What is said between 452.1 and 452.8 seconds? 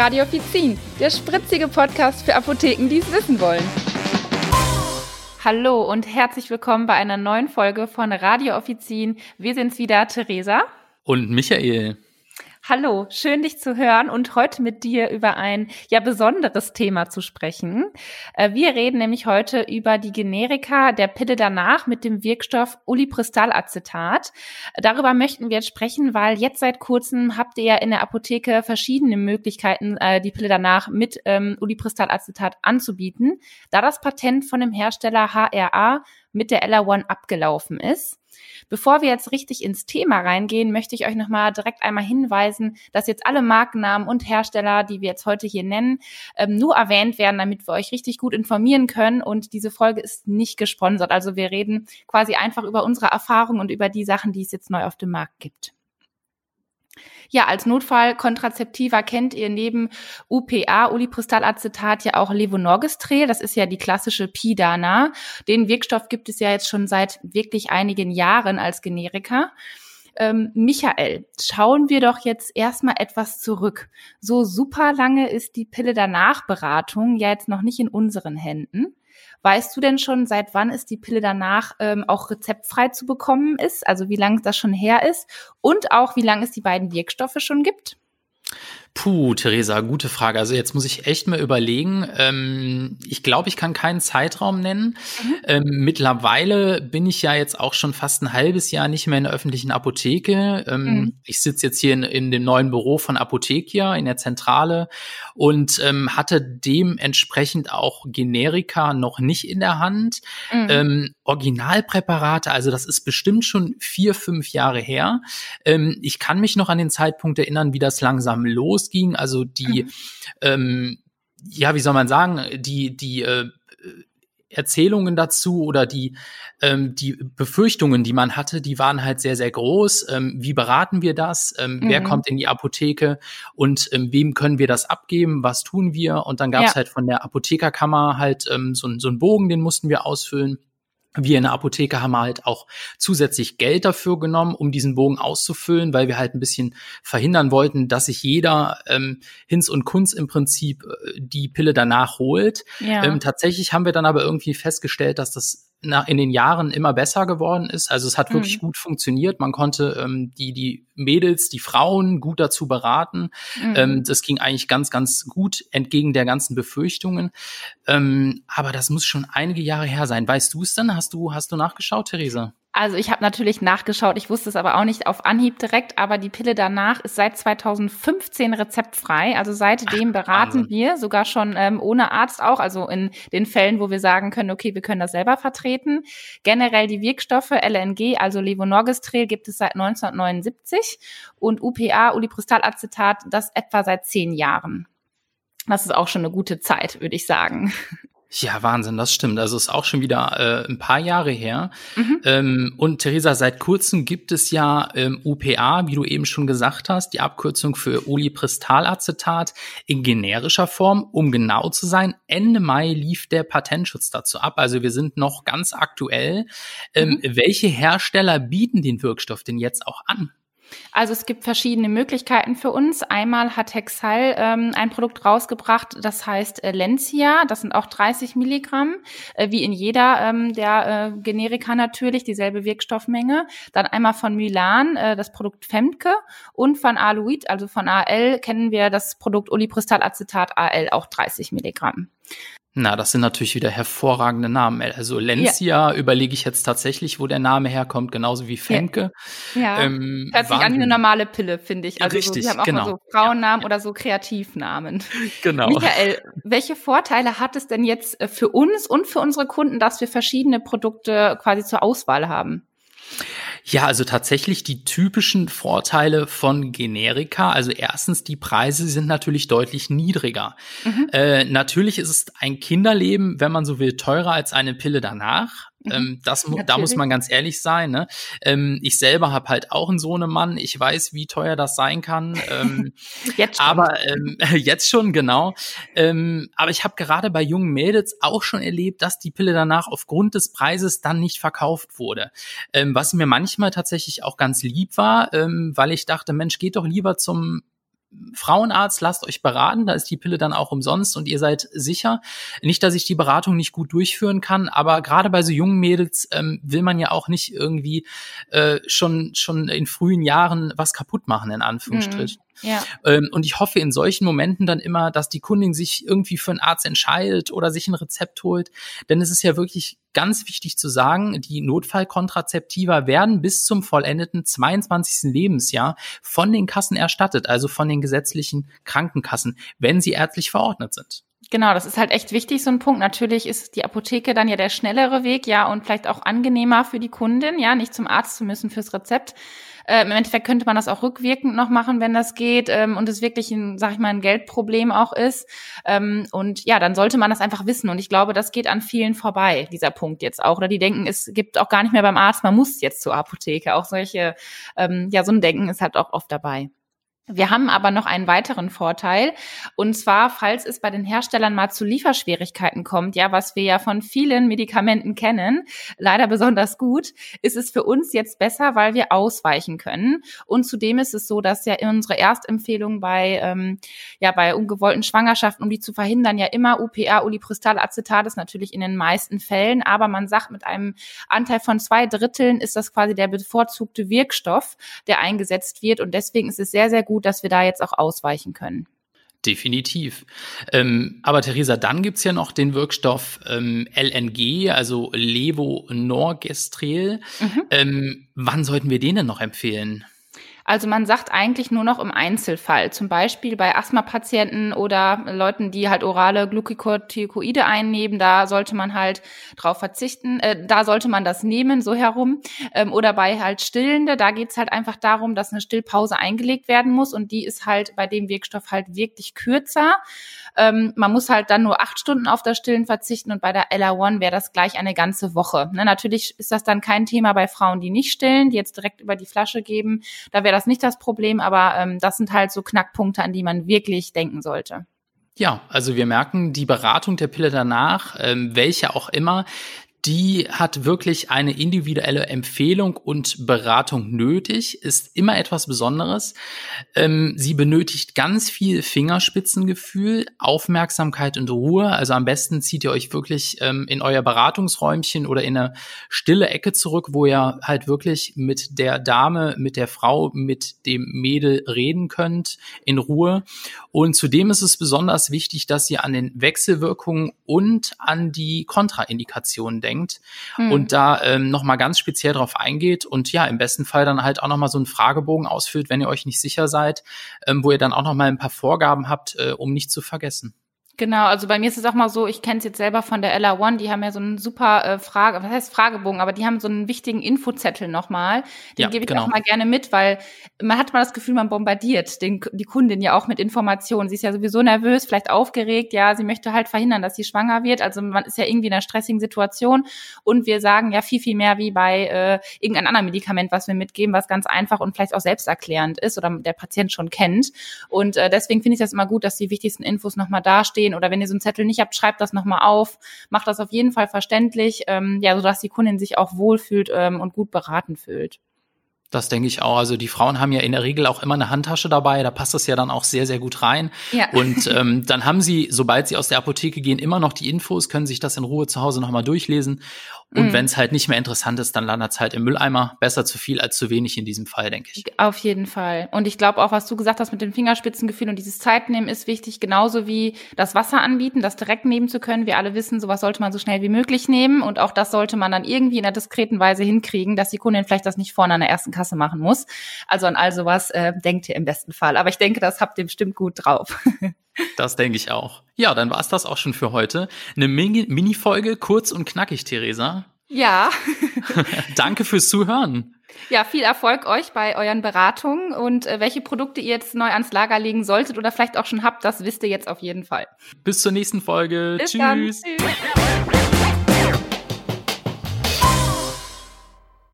am besten